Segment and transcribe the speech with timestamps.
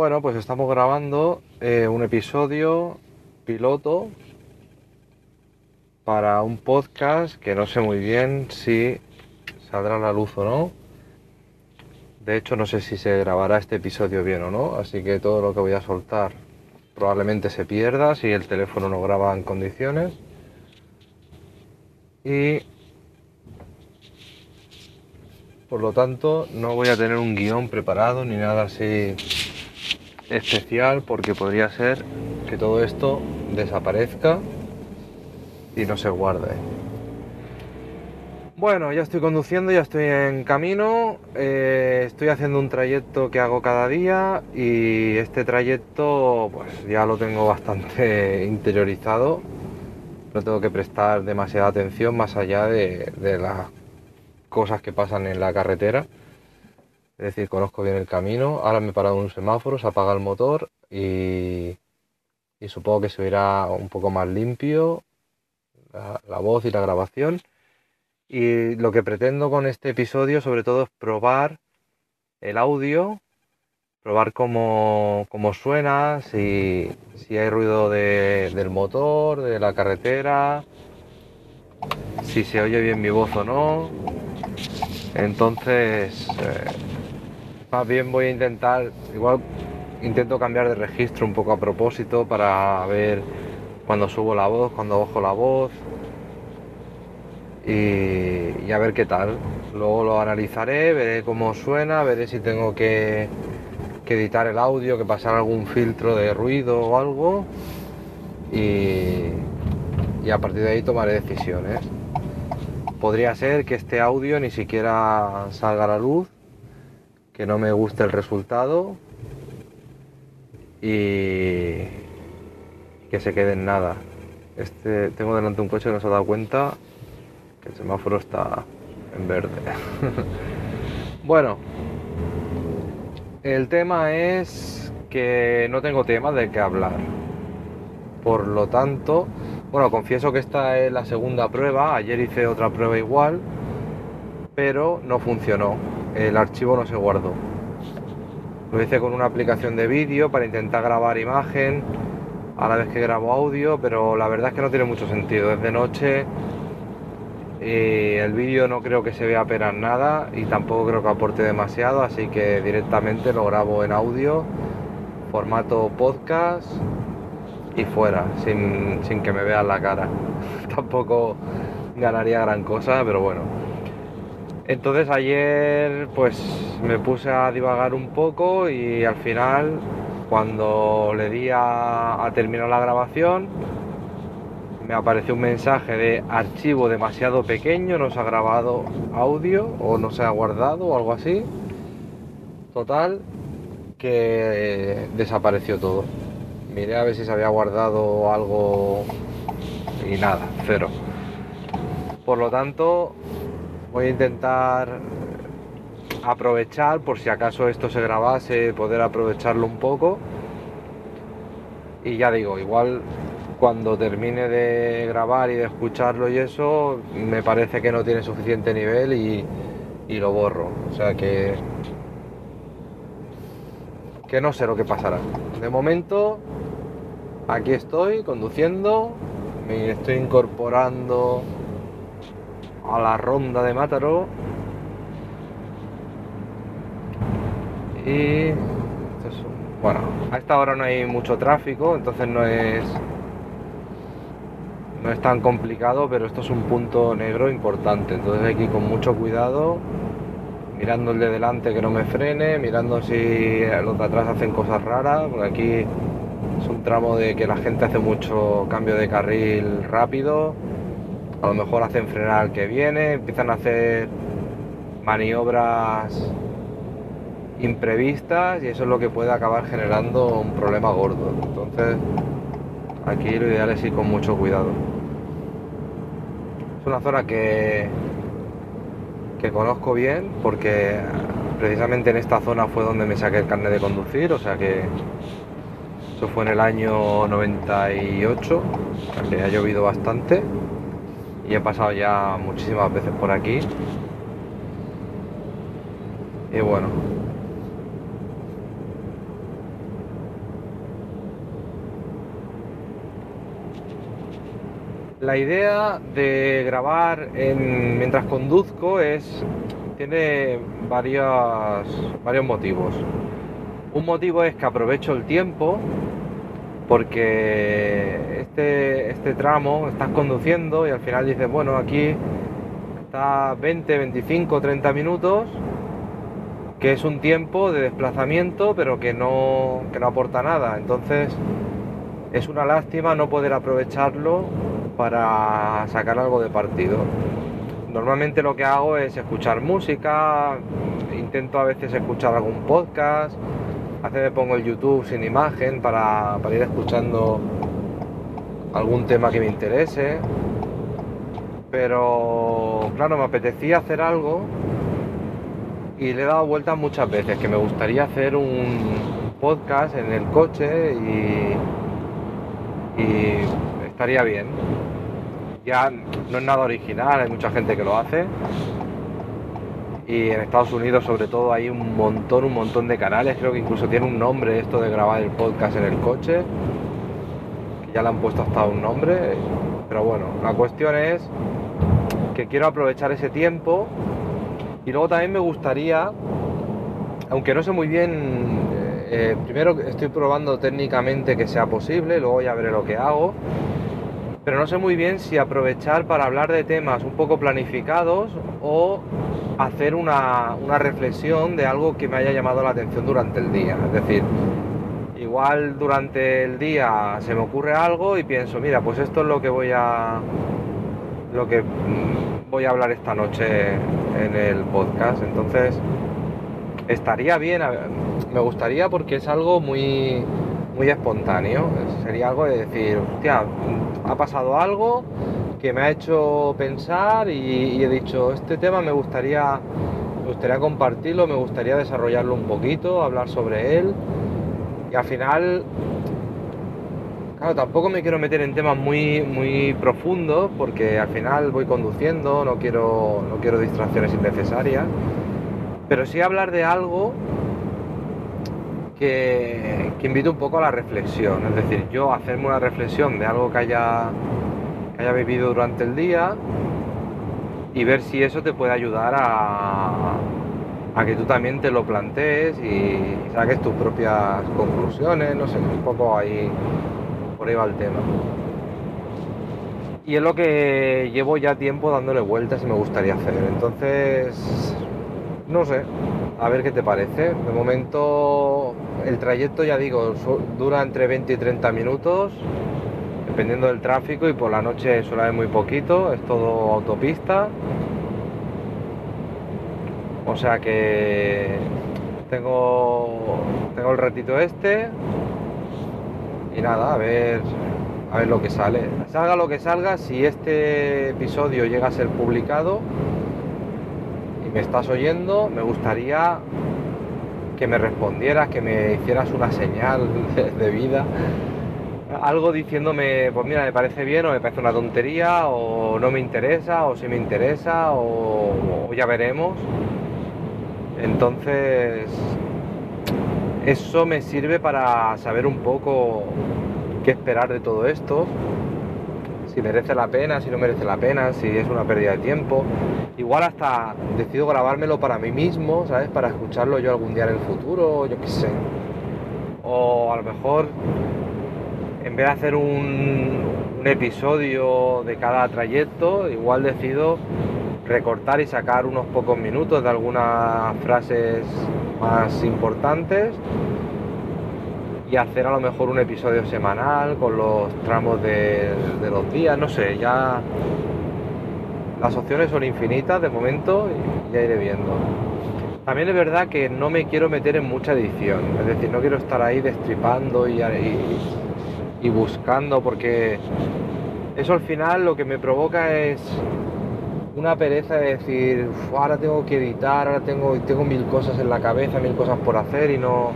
[0.00, 2.96] Bueno, pues estamos grabando eh, un episodio
[3.44, 4.08] piloto
[6.04, 8.98] para un podcast que no sé muy bien si
[9.70, 10.72] saldrá a la luz o no.
[12.24, 15.42] De hecho, no sé si se grabará este episodio bien o no, así que todo
[15.42, 16.32] lo que voy a soltar
[16.94, 20.14] probablemente se pierda si el teléfono no graba en condiciones.
[22.24, 22.62] Y
[25.68, 29.14] por lo tanto no voy a tener un guion preparado ni nada así
[30.30, 32.04] especial porque podría ser
[32.48, 33.20] que todo esto
[33.54, 34.38] desaparezca
[35.76, 36.48] y no se guarde.
[38.56, 43.62] Bueno, ya estoy conduciendo, ya estoy en camino, eh, estoy haciendo un trayecto que hago
[43.62, 49.40] cada día y este trayecto pues ya lo tengo bastante interiorizado,
[50.34, 53.68] no tengo que prestar demasiada atención más allá de, de las
[54.50, 56.04] cosas que pasan en la carretera
[57.20, 58.60] es decir, conozco bien el camino.
[58.64, 61.76] Ahora me he parado en un semáforo, se apaga el motor y,
[62.66, 65.02] supongo que se oirá un poco más limpio
[65.92, 67.42] la, voz y la grabación.
[68.26, 71.58] Y lo que pretendo con este episodio sobre todo es probar
[72.40, 73.20] el audio,
[74.02, 76.90] probar cómo, suena, si,
[77.28, 80.64] hay ruido del motor, de la carretera,
[82.22, 83.90] si se oye bien mi voz o no.
[85.14, 86.99] Entonces, eh,
[87.70, 89.40] más bien voy a intentar, igual
[90.02, 93.22] intento cambiar de registro un poco a propósito para ver
[93.86, 95.70] cuando subo la voz, cuando bajo la voz
[97.66, 99.36] y, a ver qué tal.
[99.74, 103.28] Luego lo analizaré, veré cómo suena, veré si tengo que,
[104.06, 107.44] editar el audio, que pasar algún filtro de ruido o algo
[108.52, 109.30] y
[110.28, 111.78] a partir de ahí tomaré decisiones.
[113.00, 116.28] Podría ser que este audio ni siquiera salga a la luz
[117.40, 118.96] que no me guste el resultado
[120.82, 121.86] y
[123.10, 123.96] que se quede en nada.
[124.58, 126.74] Este, tengo delante un coche que no se ha dado cuenta
[127.62, 128.64] que el semáforo está
[129.16, 129.48] en verde.
[131.24, 131.56] bueno,
[133.42, 136.98] el tema es que no tengo tema de qué hablar.
[138.22, 139.28] Por lo tanto,
[139.72, 141.96] bueno, confieso que esta es la segunda prueba.
[141.96, 143.40] Ayer hice otra prueba igual,
[144.54, 147.32] pero no funcionó el archivo no se guardó.
[148.72, 151.82] Lo hice con una aplicación de vídeo para intentar grabar imagen
[152.56, 155.52] a la vez que grabo audio, pero la verdad es que no tiene mucho sentido.
[155.52, 156.26] Es de noche
[157.60, 161.42] y el vídeo no creo que se vea apenas nada y tampoco creo que aporte
[161.42, 164.44] demasiado, así que directamente lo grabo en audio,
[165.30, 166.70] formato podcast
[167.76, 170.08] y fuera, sin, sin que me vean la cara.
[170.74, 171.36] tampoco
[171.96, 173.59] ganaría gran cosa, pero bueno.
[174.70, 176.40] Entonces ayer pues
[176.86, 179.80] me puse a divagar un poco y al final
[180.28, 183.48] cuando le di a, terminar la grabación
[184.86, 190.12] me apareció un mensaje de archivo demasiado pequeño, no se ha grabado audio o no
[190.12, 191.42] se ha guardado o algo así.
[192.72, 193.22] Total
[193.98, 196.04] que desapareció todo.
[196.72, 199.02] Miré a ver si se había guardado algo
[200.08, 200.90] y nada, cero.
[202.24, 203.16] Por lo tanto,
[203.92, 205.00] voy a intentar
[206.22, 210.18] aprovechar, por si acaso esto se grabase, poder aprovecharlo un poco.
[212.04, 213.02] Y ya digo, igual
[213.58, 218.72] cuando termine de grabar y de escucharlo y eso, me parece que no tiene suficiente
[218.72, 219.44] nivel y,
[220.18, 220.70] lo borro.
[220.90, 221.54] O sea que.
[224.26, 225.18] que no sé lo que pasará.
[225.60, 226.38] De momento,
[227.46, 229.12] aquí estoy conduciendo,
[229.68, 231.42] me estoy incorporando
[232.90, 234.26] a la ronda de Mátaro.
[238.06, 238.52] Y
[239.82, 242.84] bueno, a esta hora no hay mucho tráfico, entonces no es
[245.02, 248.70] no es tan complicado, pero esto es un punto negro importante, entonces hay que ir
[248.70, 249.78] con mucho cuidado,
[250.78, 254.82] mirando el de delante que no me frene, mirando si los de atrás hacen cosas
[254.82, 255.86] raras, porque aquí
[256.60, 260.54] es un tramo de que la gente hace mucho cambio de carril rápido
[261.42, 264.08] a lo mejor hacen frenar al que viene, empiezan a hacer
[265.04, 266.30] maniobras
[267.60, 271.34] imprevistas y eso es lo que puede acabar generando un problema gordo.
[271.42, 271.96] Entonces,
[273.06, 274.68] aquí lo ideal es ir con mucho cuidado.
[276.80, 277.88] Es una zona que,
[279.40, 280.96] que conozco bien porque
[281.58, 284.82] precisamente en esta zona fue donde me saqué el carnet de conducir, o sea que
[286.16, 288.62] eso fue en el año 98,
[289.30, 290.42] que ha llovido bastante
[291.50, 293.58] y he pasado ya muchísimas veces por aquí.
[296.52, 296.86] Y bueno.
[305.18, 309.44] La idea de grabar en, mientras conduzco es
[309.96, 312.94] tiene varios, varios motivos.
[313.92, 315.80] Un motivo es que aprovecho el tiempo
[316.90, 322.16] porque este, este tramo estás conduciendo y al final dices, bueno, aquí
[323.00, 325.48] está 20, 25, 30 minutos,
[326.80, 330.78] que es un tiempo de desplazamiento pero que no, que no aporta nada.
[330.78, 331.32] Entonces
[332.32, 334.46] es una lástima no poder aprovecharlo
[334.96, 336.98] para sacar algo de partido.
[337.88, 340.58] Normalmente lo que hago es escuchar música,
[341.16, 343.36] intento a veces escuchar algún podcast,
[344.02, 347.40] a veces me pongo el YouTube sin imagen para, ir escuchando
[348.72, 350.18] algún tema que me interese.
[351.70, 354.42] Pero claro, me apetecía hacer algo
[355.98, 360.24] y le he dado vueltas muchas veces, que me gustaría hacer un podcast en el
[360.26, 361.54] coche y,
[363.00, 363.36] y
[363.86, 364.46] estaría bien
[365.64, 368.24] ya no es nada original, hay mucha gente que lo hace.
[370.10, 373.60] Y en Estados Unidos sobre todo hay un montón, un montón de canales, creo que
[373.60, 376.42] incluso tiene un nombre esto de grabar el podcast en el coche,
[377.94, 379.36] ya le han puesto hasta un nombre.
[379.88, 381.22] Pero bueno, la cuestión es
[382.34, 383.86] que quiero aprovechar ese tiempo.
[384.84, 386.10] Y luego también me gustaría,
[387.30, 388.58] aunque no sé muy bien,
[389.10, 393.32] eh, primero estoy probando técnicamente que sea posible, luego ya veré lo que hago
[394.44, 398.30] pero no sé muy bien si aprovechar para hablar de temas un poco planificados
[398.62, 399.00] o
[399.58, 403.76] hacer una, reflexión de algo que me haya llamado la atención durante el día.
[403.86, 404.22] Es decir,
[405.18, 409.42] igual durante el día se me ocurre algo y pienso, mira, pues esto es lo
[409.42, 410.20] que voy a
[411.34, 415.22] lo que mm, voy a hablar esta noche en el podcast.
[415.22, 415.78] Entonces,
[416.88, 417.62] estaría bien,
[418.32, 420.24] me gustaría porque es algo muy
[420.80, 421.66] muy espontáneo.
[422.02, 422.98] Sería algo de decir,
[423.28, 425.04] ha pasado algo
[425.60, 429.60] que me ha hecho pensar y, he dicho, este tema me gustaría,
[430.26, 433.92] gustaría compartirlo, me gustaría desarrollarlo un poquito, hablar sobre él.
[434.90, 435.64] Y al final,
[437.36, 442.42] claro, tampoco me quiero meter en temas muy, muy profundos porque al final voy conduciendo,
[442.42, 444.86] no quiero, no quiero distracciones innecesarias.
[445.90, 447.12] Pero sí hablar de algo
[449.00, 453.50] que, invite un poco a la reflexión, es decir, yo hacerme una reflexión de algo
[453.50, 454.10] que haya,
[454.94, 456.34] que haya vivido durante el día
[457.72, 460.16] y ver si eso te puede ayudar a,
[460.94, 465.82] a que tú también te lo plantees y saques tus propias conclusiones, no sé, un
[465.82, 466.50] poco ahí,
[467.38, 468.00] por ahí va el tema.
[470.04, 473.32] Y es lo que llevo ya tiempo dándole vueltas y me gustaría hacer.
[473.48, 474.76] Entonces,
[475.50, 475.82] no sé,
[476.40, 477.34] a ver qué te parece.
[477.34, 478.74] De momento
[479.04, 480.14] el trayecto, ya digo,
[480.58, 482.32] dura entre 20 y 30 minutos,
[483.26, 487.48] dependiendo del tráfico y por la noche suele haber muy poquito, es todo autopista.
[490.26, 491.58] O sea que
[492.28, 493.40] tengo,
[493.74, 494.88] tengo el ratito este
[496.56, 497.40] y nada, a ver,
[498.12, 498.82] a ver lo que sale.
[499.08, 502.80] Salga lo que salga, si este episodio llega a ser publicado,
[504.52, 506.38] me estás oyendo, me gustaría
[507.56, 511.04] que me respondieras, que me hicieras una señal de, vida,
[512.22, 516.20] algo diciéndome, pues mira, me parece bien o me parece una tontería o no me
[516.20, 519.58] interesa o si me interesa o ya veremos.
[521.02, 522.10] Entonces,
[523.66, 526.24] eso me sirve para saber un poco
[527.04, 528.26] qué esperar de todo esto
[529.60, 532.64] si merece la pena, si no merece la pena, si es una pérdida de tiempo.
[533.18, 536.08] Igual hasta decido grabármelo para mí mismo, ¿sabes?
[536.08, 538.48] Para escucharlo yo algún día en el futuro, yo qué sé.
[539.62, 540.66] O a lo mejor,
[542.04, 543.42] en vez de hacer un,
[543.80, 547.18] un episodio de cada trayecto, igual decido
[547.86, 551.44] recortar y sacar unos pocos minutos de algunas frases
[552.00, 553.34] más importantes
[555.10, 558.70] y hacer a lo mejor un episodio semanal con los tramos de,
[559.10, 560.40] los días, no sé, ya
[562.00, 564.92] las opciones son infinitas de momento y ya iré viendo.
[565.84, 569.16] También es verdad que no me quiero meter en mucha edición, es decir, no quiero
[569.16, 570.62] estar ahí destripando y,
[572.02, 573.38] y, buscando porque
[574.36, 576.20] eso al final lo que me provoca es
[577.34, 581.58] una pereza de decir, ahora tengo que editar, ahora tengo, tengo mil cosas en la
[581.58, 583.32] cabeza, mil cosas por hacer y no,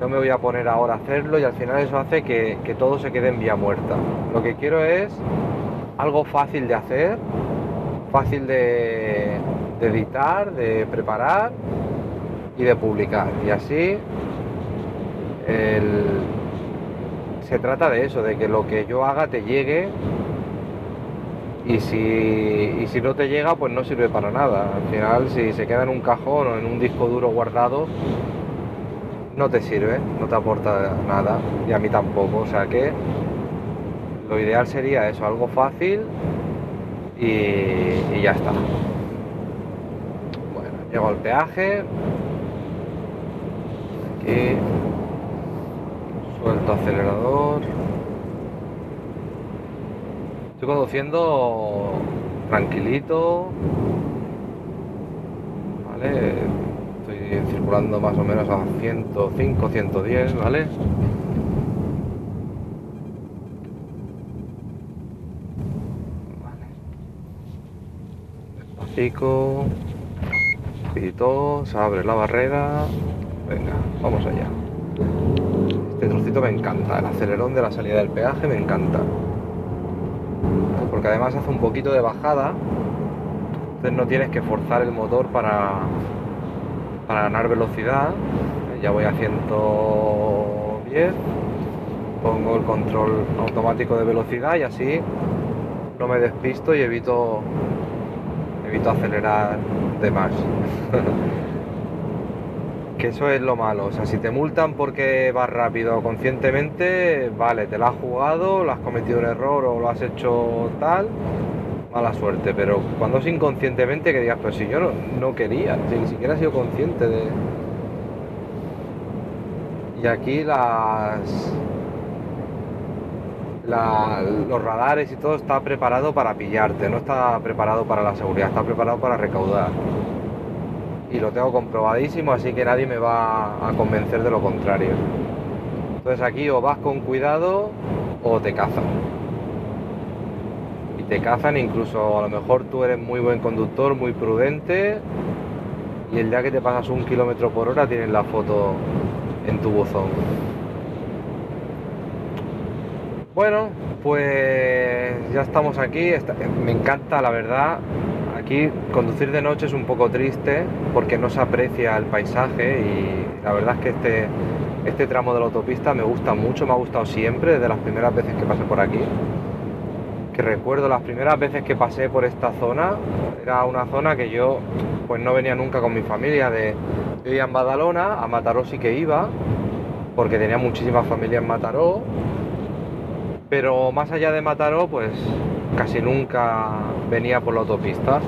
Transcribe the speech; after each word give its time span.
no 0.00 0.08
me 0.08 0.16
voy 0.16 0.28
a 0.28 0.38
poner 0.38 0.68
ahora 0.68 0.94
a 0.94 0.96
hacerlo 0.98 1.38
y 1.38 1.44
al 1.44 1.54
final 1.54 1.80
eso 1.80 1.98
hace 1.98 2.22
que, 2.22 2.56
todo 2.78 2.98
se 2.98 3.10
quede 3.10 3.28
en 3.28 3.40
vía 3.40 3.56
muerta. 3.56 3.96
Lo 4.32 4.42
que 4.42 4.54
quiero 4.54 4.84
es 4.84 5.12
algo 5.96 6.24
fácil 6.24 6.68
de 6.68 6.74
hacer, 6.74 7.18
fácil 8.12 8.46
de, 8.46 9.36
editar, 9.80 10.52
de 10.52 10.86
preparar 10.86 11.52
y 12.56 12.64
de 12.64 12.76
publicar. 12.76 13.28
Y 13.44 13.50
así 13.50 13.98
se 17.40 17.58
trata 17.58 17.88
de 17.88 18.04
eso, 18.04 18.22
de 18.22 18.36
que 18.36 18.46
lo 18.46 18.66
que 18.66 18.84
yo 18.86 19.04
haga 19.04 19.26
te 19.28 19.42
llegue 19.42 19.88
y 21.64 21.80
si, 21.80 21.96
y 21.96 22.86
si 22.88 23.00
no 23.00 23.14
te 23.14 23.28
llega 23.28 23.54
pues 23.56 23.72
no 23.72 23.84
sirve 23.84 24.08
para 24.08 24.30
nada. 24.30 24.70
Al 24.76 24.94
final 24.94 25.28
si 25.30 25.52
se 25.54 25.66
queda 25.66 25.82
en 25.82 25.88
un 25.88 26.00
cajón 26.00 26.46
o 26.46 26.56
en 26.56 26.66
un 26.66 26.78
disco 26.78 27.08
duro 27.08 27.28
guardado 27.30 27.88
no 29.38 29.48
te 29.48 29.62
sirve, 29.62 30.00
no 30.20 30.26
te 30.26 30.34
aporta 30.34 30.94
nada 31.06 31.38
y 31.68 31.72
a 31.72 31.78
mí 31.78 31.88
tampoco. 31.88 32.38
O 32.38 32.46
sea 32.46 32.66
que 32.66 32.92
lo 34.28 34.38
ideal 34.38 34.66
sería 34.66 35.08
eso, 35.08 35.24
algo 35.24 35.46
fácil 35.46 36.00
y, 37.18 38.20
ya 38.20 38.32
está. 38.32 38.50
Bueno, 40.52 40.76
llego 40.90 41.08
al 41.08 41.16
peaje. 41.16 41.82
Aquí. 44.20 44.56
Suelto 46.42 46.72
acelerador. 46.72 47.62
Estoy 50.54 50.68
conduciendo 50.68 51.92
tranquilito. 52.50 53.50
Vale. 55.88 56.57
Estoy 57.68 57.82
circulando 57.82 58.00
más 58.00 58.16
o 58.16 58.24
menos 58.24 58.48
a 58.48 58.64
105, 58.80 59.68
110, 59.68 60.36
¿vale? 60.38 60.66
Despacito. 68.58 69.64
Pito, 70.94 71.66
se 71.66 71.76
abre 71.76 72.04
la 72.04 72.14
barrera. 72.14 72.86
Venga, 73.46 73.74
vamos 74.00 74.24
allá. 74.24 74.46
Este 75.92 76.08
trocito 76.08 76.40
me 76.40 76.48
encanta, 76.48 77.00
el 77.00 77.04
acelerón 77.04 77.52
de 77.52 77.60
la 77.60 77.70
salida 77.70 77.96
del 77.96 78.08
peaje 78.08 78.46
me 78.46 78.56
encanta. 78.56 79.00
Porque 80.90 81.08
además 81.08 81.34
hace 81.34 81.50
un 81.50 81.58
poquito 81.58 81.92
de 81.92 82.00
bajada, 82.00 82.54
entonces 83.76 83.92
no 83.92 84.06
tienes 84.06 84.30
que 84.30 84.40
forzar 84.40 84.80
el 84.80 84.90
motor 84.90 85.26
para, 85.26 85.82
para 87.08 87.22
ganar 87.22 87.48
velocidad. 87.48 88.10
Ya 88.80 88.92
voy 88.92 89.02
a 89.04 89.12
110, 89.12 91.12
pongo 92.22 92.56
el 92.56 92.62
control 92.62 93.24
automático 93.40 93.96
de 93.96 94.04
velocidad 94.04 94.54
y 94.56 94.62
así 94.62 95.00
no 95.98 96.06
me 96.06 96.20
despisto 96.20 96.74
y 96.74 96.82
evito, 96.82 97.40
evito 98.68 98.90
acelerar 98.90 99.58
de 100.00 100.10
más. 100.12 100.30
que 102.98 103.08
eso 103.08 103.30
es 103.30 103.40
lo 103.40 103.56
malo. 103.56 103.86
O 103.86 103.92
sea, 103.92 104.04
si 104.04 104.18
te 104.18 104.30
multan 104.30 104.74
porque 104.74 105.32
vas 105.32 105.48
rápido 105.48 106.02
conscientemente, 106.02 107.30
vale, 107.36 107.66
te 107.66 107.78
la 107.78 107.88
has 107.88 107.96
jugado, 107.96 108.64
lo 108.64 108.72
has 108.72 108.80
cometido 108.80 109.20
un 109.20 109.24
error 109.24 109.64
o 109.64 109.80
lo 109.80 109.88
has 109.88 110.02
hecho 110.02 110.70
tal, 110.78 111.08
mala 111.92 112.12
suerte. 112.14 112.54
Pero 112.54 112.80
cuando 112.98 113.18
es 113.18 113.26
inconscientemente, 113.26 114.12
que 114.12 114.20
digas, 114.20 114.38
pero 114.40 114.52
si 114.54 114.66
yo 114.68 114.80
no, 114.80 114.90
no 115.20 115.34
quería, 115.34 115.76
ni 115.76 116.06
siquiera 116.06 116.34
he 116.34 116.38
sido 116.38 116.52
consciente 116.52 117.06
de. 117.08 117.28
Y 120.02 120.06
aquí 120.06 120.44
las. 120.44 121.52
la- 123.66 124.22
los 124.22 124.62
radares 124.62 125.12
y 125.12 125.16
todo 125.16 125.34
está 125.34 125.60
preparado 125.60 126.12
para 126.14 126.34
pillarte, 126.34 126.88
no 126.88 126.98
está 126.98 127.38
preparado 127.40 127.84
para 127.84 128.02
la 128.02 128.14
seguridad, 128.14 128.48
está 128.48 128.62
preparado 128.62 128.98
para 128.98 129.16
recaudar 129.16 129.70
y 131.10 131.18
lo 131.20 131.30
tengo 131.32 131.52
comprobadísimo, 131.52 132.32
así 132.32 132.52
que 132.52 132.64
nadie 132.64 132.86
me 132.86 132.98
va 132.98 133.66
a 133.68 133.72
convencer 133.76 134.22
de 134.22 134.30
lo 134.30 134.40
contrario. 134.40 134.90
Entonces 135.98 136.20
aquí 136.22 136.48
o 136.50 136.60
vas 136.60 136.78
con 136.78 137.00
cuidado 137.00 137.70
o 138.22 138.40
te 138.40 138.52
cazan. 138.54 139.17
Te 141.08 141.20
cazan 141.20 141.56
incluso 141.56 142.18
a 142.18 142.22
lo 142.22 142.28
mejor 142.28 142.64
tú 142.64 142.84
eres 142.84 142.98
muy 142.98 143.18
buen 143.20 143.38
conductor, 143.38 143.94
muy 143.94 144.12
prudente 144.12 144.98
y 146.12 146.18
el 146.18 146.28
día 146.28 146.42
que 146.42 146.50
te 146.50 146.60
pasas 146.60 146.90
un 146.90 147.06
kilómetro 147.06 147.50
por 147.50 147.68
hora 147.68 147.86
tienes 147.86 148.10
la 148.10 148.24
foto 148.24 148.74
en 149.46 149.58
tu 149.60 149.70
buzón. 149.70 150.08
Bueno, 153.34 153.68
pues 154.02 155.14
ya 155.32 155.42
estamos 155.42 155.78
aquí. 155.78 156.10
Me 156.64 156.72
encanta, 156.72 157.22
la 157.22 157.30
verdad. 157.30 157.78
Aquí 158.36 158.70
conducir 158.92 159.30
de 159.32 159.40
noche 159.40 159.66
es 159.66 159.72
un 159.72 159.84
poco 159.84 160.10
triste 160.10 160.64
porque 160.92 161.16
no 161.16 161.30
se 161.30 161.40
aprecia 161.40 161.96
el 161.96 162.04
paisaje 162.04 162.80
y 162.80 163.44
la 163.44 163.52
verdad 163.52 163.76
es 163.76 163.80
que 163.80 163.88
este, 163.90 164.26
este 164.84 165.06
tramo 165.06 165.32
de 165.32 165.40
la 165.40 165.46
autopista 165.46 165.94
me 165.94 166.02
gusta 166.02 166.34
mucho, 166.34 166.66
me 166.66 166.72
ha 166.72 166.76
gustado 166.76 167.06
siempre 167.06 167.52
desde 167.52 167.68
las 167.68 167.78
primeras 167.78 168.14
veces 168.14 168.34
que 168.34 168.44
pasé 168.44 168.64
por 168.64 168.80
aquí. 168.80 169.00
Recuerdo 170.38 170.88
las 170.88 171.02
primeras 171.02 171.36
veces 171.36 171.64
que 171.64 171.74
pasé 171.74 172.08
por 172.08 172.24
esta 172.24 172.52
zona, 172.60 172.92
era 173.42 173.64
una 173.64 173.86
zona 173.86 174.14
que 174.14 174.30
yo 174.30 174.60
pues 175.08 175.20
no 175.20 175.34
venía 175.34 175.56
nunca 175.56 175.80
con 175.80 175.92
mi 175.92 176.02
familia 176.02 176.48
de 176.48 176.74
yo 177.18 177.24
vivía 177.24 177.42
en 177.42 177.52
Badalona, 177.52 178.22
a 178.22 178.28
Mataró 178.28 178.64
sí 178.64 178.78
que 178.78 178.96
iba, 178.96 179.28
porque 180.14 180.38
tenía 180.38 180.56
muchísima 180.56 181.02
familia 181.02 181.38
en 181.38 181.46
Mataró, 181.48 182.02
pero 183.48 183.90
más 183.90 184.12
allá 184.12 184.30
de 184.30 184.40
Mataró, 184.40 184.86
pues 184.86 185.10
casi 185.76 186.00
nunca 186.00 186.70
venía 187.10 187.40
por 187.40 187.54
la 187.54 187.60
autopista. 187.60 188.20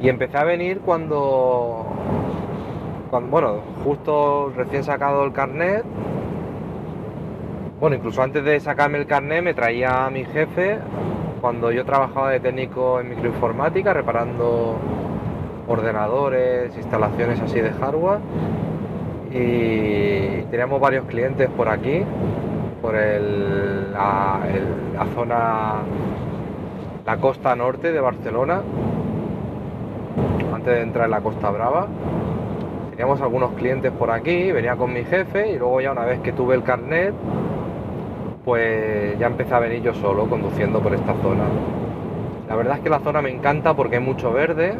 Y 0.00 0.08
empecé 0.08 0.38
a 0.38 0.44
venir 0.44 0.80
cuando, 0.80 1.84
cuando 3.10 3.30
bueno, 3.30 3.60
justo 3.84 4.52
recién 4.56 4.84
sacado 4.84 5.24
el 5.24 5.32
carnet. 5.32 5.84
Bueno, 7.84 7.98
incluso 7.98 8.22
antes 8.22 8.42
de 8.42 8.58
sacarme 8.60 8.96
el 8.96 9.04
carnet 9.04 9.44
me 9.44 9.52
traía 9.52 10.06
a 10.06 10.10
mi 10.10 10.24
jefe 10.24 10.78
cuando 11.42 11.70
yo 11.70 11.84
trabajaba 11.84 12.30
de 12.30 12.40
técnico 12.40 12.98
en 12.98 13.10
microinformática 13.10 13.92
reparando 13.92 14.78
ordenadores, 15.68 16.74
instalaciones 16.78 17.42
así 17.42 17.60
de 17.60 17.70
hardware. 17.72 18.20
Y 19.30 20.44
teníamos 20.50 20.80
varios 20.80 21.04
clientes 21.04 21.50
por 21.50 21.68
aquí, 21.68 22.02
por 22.80 22.94
el- 22.96 23.92
la, 23.92 24.38
la 24.94 25.06
zona, 25.14 25.74
la 27.04 27.16
costa 27.18 27.54
norte 27.54 27.92
de 27.92 28.00
Barcelona, 28.00 28.62
antes 30.54 30.72
de 30.74 30.80
entrar 30.80 31.04
en 31.04 31.10
la 31.10 31.20
Costa 31.20 31.50
Brava. 31.50 31.86
Teníamos 32.92 33.20
algunos 33.20 33.52
clientes 33.52 33.92
por 33.92 34.10
aquí, 34.10 34.52
venía 34.52 34.74
con 34.74 34.90
mi 34.90 35.04
jefe 35.04 35.50
y 35.50 35.58
luego 35.58 35.82
ya 35.82 35.92
una 35.92 36.06
vez 36.06 36.20
que 36.20 36.32
tuve 36.32 36.54
el 36.54 36.62
carnet, 36.62 37.12
pues 38.44 39.18
ya 39.18 39.26
empecé 39.26 39.54
a 39.54 39.58
venir 39.58 39.82
yo 39.82 39.94
solo 39.94 40.26
conduciendo 40.26 40.80
por 40.80 40.94
esta 40.94 41.14
zona. 41.22 41.44
La 42.48 42.56
verdad 42.56 42.76
es 42.76 42.82
que 42.82 42.90
la 42.90 43.00
zona 43.00 43.22
me 43.22 43.30
encanta 43.30 43.74
porque 43.74 43.96
hay 43.96 44.02
mucho 44.02 44.32
verde, 44.32 44.74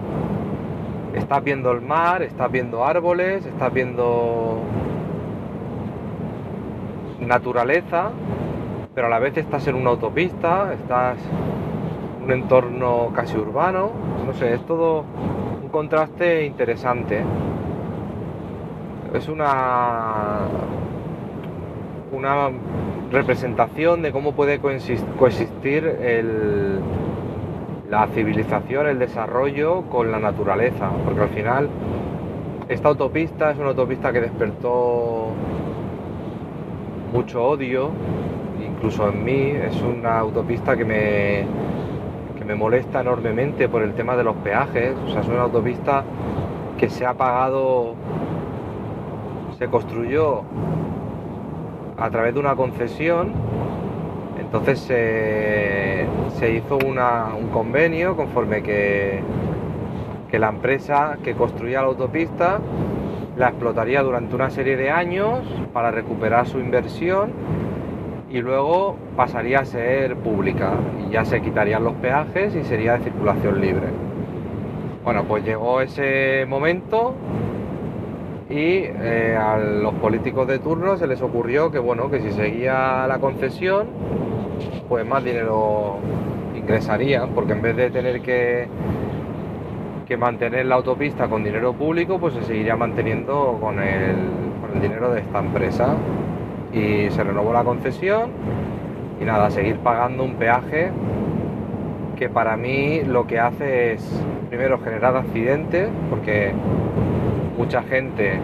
estás 1.14 1.42
viendo 1.42 1.73
el 1.73 1.80
mar, 1.80 2.23
estás 2.23 2.50
viendo 2.50 2.85
árboles, 2.85 3.47
estás 3.47 3.73
viendo 3.73 4.59
naturaleza, 7.21 8.11
pero 8.94 9.06
a 9.06 9.11
la 9.11 9.18
vez 9.18 9.37
estás 9.37 9.66
en 9.66 9.76
una 9.76 9.90
autopista, 9.90 10.75
estás 10.75 11.16
en 12.18 12.25
un 12.25 12.33
entorno 12.33 13.11
casi 13.14 13.37
urbano, 13.38 13.90
no 14.26 14.35
sé, 14.35 14.54
es 14.54 14.66
todo 14.66 15.04
un 15.62 15.68
contraste 15.71 16.44
interesante. 16.44 17.23
Es 19.14 19.28
una 19.28 20.40
una 22.14 22.50
representación 23.11 24.02
de 24.02 24.12
cómo 24.12 24.33
puede 24.33 24.61
coexis- 24.61 25.04
coexistir 25.18 25.85
la 27.90 28.06
civilización, 28.09 28.87
el 28.87 28.99
desarrollo 28.99 29.83
con 29.83 30.11
la 30.11 30.18
naturaleza, 30.18 30.90
porque 31.04 31.21
al 31.21 31.28
final 31.28 31.68
esta 32.68 32.88
autopista 32.88 33.50
es 33.50 33.59
una 33.59 33.68
autopista 33.68 34.12
que 34.12 34.21
despertó 34.21 35.28
mucho 37.12 37.44
odio, 37.44 37.90
incluso 38.66 39.09
en 39.09 39.23
mí, 39.25 39.50
es 39.50 39.80
una 39.83 40.18
autopista 40.18 40.76
que 40.76 40.85
me, 40.85 41.44
que 42.38 42.44
me 42.44 42.54
molesta 42.54 43.02
enormemente 43.02 43.68
por 43.68 43.83
el 43.83 43.92
tema 43.92 44.16
de 44.16 44.25
los 44.25 44.35
peajes, 44.37 44.94
o 45.06 45.11
sea, 45.11 45.21
es 45.21 45.28
una 45.28 45.42
autopista 45.42 46.02
que 46.78 46.88
se 46.88 47.06
ha 47.06 47.14
pagado, 47.14 47.94
se 49.59 49.68
construyó 49.68 50.42
a 51.99 52.11
través 52.11 52.35
de 52.35 52.41
una 52.41 52.55
concesión, 52.57 53.33
entonces 54.41 54.79
se, 54.81 56.07
hizo 56.55 56.79
una- 56.87 57.35
un 57.35 57.49
convenio 57.49 58.17
conforme 58.17 58.63
que, 58.63 59.21
que 60.31 60.39
la 60.39 60.49
empresa 60.49 61.19
que 61.23 61.35
construía 61.35 61.81
la 61.81 61.87
autopista 61.89 62.61
la 63.37 63.49
explotaría 63.49 64.03
durante 64.03 64.35
una 64.35 64.51
serie 64.51 64.77
de 64.77 64.91
años 64.91 65.41
para 65.73 65.91
recuperar 65.91 66.47
su 66.47 66.61
inversión 66.61 67.33
y 68.31 68.41
luego 68.41 68.97
pasaría 69.17 69.61
a 69.61 69.65
ser 69.65 70.17
pública 70.17 70.75
y 71.05 71.13
ya 71.13 71.25
se 71.25 71.41
quitarían 71.41 71.83
los 71.83 71.95
peajes 71.95 72.55
y 72.55 72.63
sería 72.65 72.97
de 72.99 73.05
circulación 73.05 73.61
libre. 73.61 73.89
Bueno, 75.05 75.25
pues 75.25 75.45
llegó 75.45 75.81
ese 75.81 76.47
momento 76.49 77.15
y 78.51 78.85
eh, 78.85 79.39
a 79.41 79.57
los 79.57 79.95
políticos 79.95 80.47
de 80.47 80.59
turno 80.59 80.97
se 80.97 81.07
les 81.07 81.23
ocurrió 81.23 81.71
que 81.71 81.79
bueno, 81.79 82.11
que 82.11 82.21
si 82.21 82.31
seguía 82.33 83.07
la 83.07 83.19
concesión, 83.19 83.87
pues 84.89 85.07
más 85.07 85.25
dinero 85.25 85.97
ingresarían, 86.55 87.31
porque 87.31 87.53
en 87.53 87.63
vez 87.63 87.77
de 87.77 87.91
tener 87.91 88.21
que, 88.21 88.69
que 90.07 90.17
mantener 90.17 90.67
la 90.67 90.77
autopista 90.77 91.29
con 91.29 91.43
dinero 91.43 91.73
público, 91.73 92.19
pues 92.19 92.35
se 92.35 92.43
seguiría 92.43 92.77
manteniendo 92.77 93.59
con 93.61 93.81
el, 93.81 94.17
con 94.61 94.77
el 94.77 94.81
dinero 94.81 95.11
de 95.11 95.21
esta 95.21 95.39
empresa. 95.39 95.97
Y 96.73 97.09
se 97.11 97.23
renovó 97.23 97.53
la 97.53 97.63
concesión 97.63 98.31
y 99.21 99.25
nada, 99.25 99.51
seguir 99.51 99.77
pagando 99.77 100.25
un 100.25 100.35
peaje 100.35 100.91
que 102.17 102.29
para 102.29 102.57
mí 102.57 103.03
lo 103.03 103.27
que 103.27 103.39
hace 103.39 103.93
es 103.93 104.23
primero 104.49 104.79
generar 104.81 105.17
accidentes, 105.17 105.89
porque 106.11 106.53
mucha 107.57 107.83
gente 107.83 108.39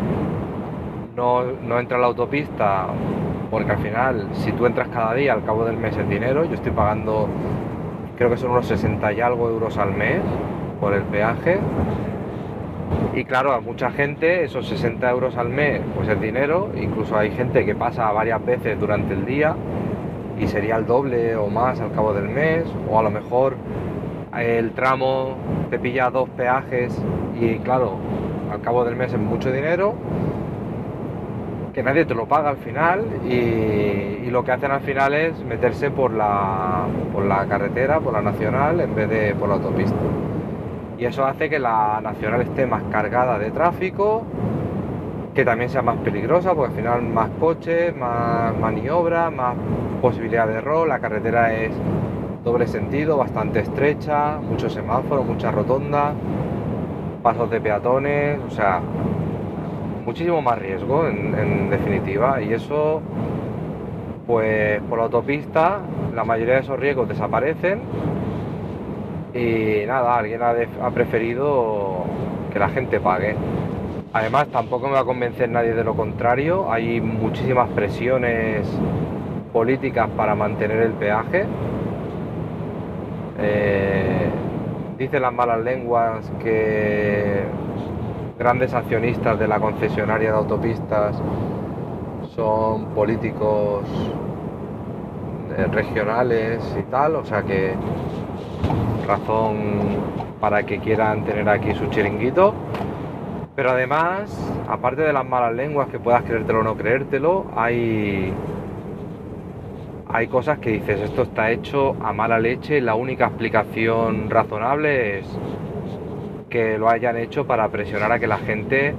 no, 1.16 1.42
no 1.42 1.78
entra 1.78 1.98
a 1.98 2.00
la 2.00 2.06
autopista 2.06 2.86
porque 3.50 3.72
al 3.72 3.78
final 3.78 4.28
si 4.32 4.52
tú 4.52 4.66
entras 4.66 4.88
cada 4.88 5.14
día 5.14 5.32
al 5.32 5.44
cabo 5.44 5.64
del 5.64 5.76
mes 5.76 5.96
el 5.96 6.08
dinero, 6.08 6.44
yo 6.44 6.54
estoy 6.54 6.72
pagando 6.72 7.28
creo 8.16 8.30
que 8.30 8.36
son 8.36 8.50
unos 8.50 8.66
60 8.66 9.12
y 9.14 9.20
algo 9.22 9.48
euros 9.48 9.78
al 9.78 9.92
mes 9.92 10.20
por 10.78 10.92
el 10.92 11.02
peaje. 11.04 11.58
Y 13.14 13.24
claro, 13.24 13.52
a 13.52 13.60
mucha 13.60 13.90
gente 13.90 14.44
esos 14.44 14.68
60 14.68 15.10
euros 15.10 15.36
al 15.36 15.48
mes 15.48 15.80
pues 15.94 16.06
es 16.06 16.20
dinero, 16.20 16.70
incluso 16.76 17.16
hay 17.16 17.30
gente 17.30 17.64
que 17.64 17.74
pasa 17.74 18.12
varias 18.12 18.44
veces 18.44 18.78
durante 18.78 19.14
el 19.14 19.24
día 19.24 19.56
y 20.38 20.46
sería 20.48 20.76
el 20.76 20.86
doble 20.86 21.34
o 21.36 21.48
más 21.48 21.80
al 21.80 21.92
cabo 21.92 22.12
del 22.12 22.28
mes. 22.28 22.64
O 22.90 22.98
a 22.98 23.02
lo 23.02 23.10
mejor 23.10 23.56
el 24.38 24.72
tramo 24.72 25.36
te 25.70 25.78
pilla 25.78 26.10
dos 26.10 26.28
peajes 26.28 26.96
y 27.40 27.56
claro, 27.60 27.96
al 28.50 28.60
cabo 28.60 28.84
del 28.84 28.96
mes 28.96 29.12
es 29.12 29.18
mucho 29.18 29.52
dinero 29.52 29.94
que 31.72 31.82
nadie 31.82 32.04
te 32.04 32.14
lo 32.14 32.26
paga 32.26 32.50
al 32.50 32.56
final 32.56 33.04
y, 33.24 34.28
lo 34.30 34.44
que 34.44 34.52
hacen 34.52 34.70
al 34.70 34.80
final 34.82 35.12
es 35.12 35.44
meterse 35.44 35.90
por 35.90 36.12
la, 36.12 36.84
por 37.12 37.24
la 37.24 37.46
carretera, 37.46 37.98
por 37.98 38.12
la 38.12 38.22
nacional, 38.22 38.80
en 38.80 38.94
vez 38.94 39.10
de 39.10 39.34
por 39.34 39.48
la 39.48 39.56
autopista. 39.56 39.96
Y 40.98 41.04
eso 41.04 41.24
hace 41.24 41.50
que 41.50 41.58
la 41.58 42.00
nacional 42.00 42.42
esté 42.42 42.64
más 42.64 42.84
cargada 42.92 43.40
de 43.40 43.50
tráfico, 43.50 44.22
que 45.34 45.44
también 45.44 45.68
sea 45.68 45.82
más 45.82 45.96
peligrosa, 45.96 46.54
porque 46.54 46.70
al 46.70 46.76
final 46.76 47.02
más 47.02 47.28
coches, 47.40 47.96
más 47.96 48.56
maniobra, 48.56 49.30
más 49.30 49.56
posibilidad 50.00 50.46
de 50.46 50.54
error, 50.54 50.86
la 50.86 51.00
carretera 51.00 51.54
es 51.54 51.72
doble 52.44 52.68
sentido, 52.68 53.16
bastante 53.16 53.58
estrecha, 53.58 54.38
muchos 54.38 54.72
semáforos, 54.72 55.26
muchas 55.26 55.52
rotondas, 55.52 56.14
pasos 57.22 57.50
de 57.50 57.60
peatones, 57.60 58.38
o 58.46 58.50
sea, 58.50 58.80
muchísimo 60.04 60.42
más 60.42 60.58
riesgo 60.58 61.06
en, 61.06 61.70
definitiva 61.70 62.42
y 62.42 62.52
eso 62.52 63.00
pues 64.26 64.80
por 64.88 64.98
la 64.98 65.04
autopista 65.04 65.80
la 66.14 66.24
mayoría 66.24 66.54
de 66.54 66.60
esos 66.60 66.78
riesgos 66.78 67.08
desaparecen 67.08 67.80
y 69.34 69.86
nada, 69.86 70.16
alguien 70.16 70.40
ha, 70.42 70.90
preferido 70.90 72.04
que 72.52 72.58
la 72.58 72.68
gente 72.68 72.98
pague. 72.98 73.36
Además 74.12 74.48
tampoco 74.48 74.88
me 74.88 74.94
va 74.94 75.00
a 75.00 75.04
convencer 75.04 75.48
nadie 75.48 75.72
de 75.72 75.84
lo 75.84 75.94
contrario, 75.94 76.70
hay 76.72 77.00
muchísimas 77.00 77.68
presiones 77.70 78.66
políticas 79.52 80.08
para 80.16 80.34
mantener 80.34 80.78
el 80.78 80.92
peaje. 80.92 81.44
Eh, 83.38 84.28
dicen 85.00 85.22
las 85.22 85.32
malas 85.32 85.60
lenguas 85.64 86.30
que 86.42 87.40
grandes 88.38 88.74
accionistas 88.74 89.38
de 89.38 89.48
la 89.48 89.58
concesionaria 89.58 90.30
de 90.30 90.36
autopistas 90.36 91.16
son 92.36 92.84
políticos 92.94 93.86
eh, 95.56 95.66
regionales 95.72 96.60
y 96.78 96.82
tal, 96.90 97.16
o 97.16 97.24
sea 97.24 97.42
que 97.42 97.72
razón 99.06 99.56
para 100.38 100.64
que 100.64 100.80
quieran 100.80 101.24
tener 101.24 101.48
aquí 101.48 101.72
su 101.72 101.86
chiringuito. 101.86 102.52
Pero 103.56 103.70
además, 103.70 104.30
aparte 104.68 105.00
de 105.00 105.14
las 105.14 105.24
malas 105.26 105.54
lenguas 105.54 105.88
que 105.88 105.98
puedas 105.98 106.24
creértelo 106.24 106.60
o 106.60 106.62
no 106.62 106.76
creértelo, 106.76 107.46
hay 107.56 108.34
hay 110.12 110.26
cosas 110.26 110.58
que 110.58 110.70
dices, 110.70 111.00
esto 111.00 111.22
está 111.22 111.50
hecho 111.50 111.96
a 112.02 112.12
mala 112.12 112.38
leche, 112.38 112.80
la 112.80 112.94
única 112.94 113.26
explicación 113.26 114.28
razonable 114.28 115.20
es 115.20 115.38
que 116.48 116.78
lo 116.78 116.88
hayan 116.88 117.16
hecho 117.16 117.46
para 117.46 117.68
presionar 117.68 118.10
a 118.10 118.18
que 118.18 118.26
la 118.26 118.38
gente 118.38 118.94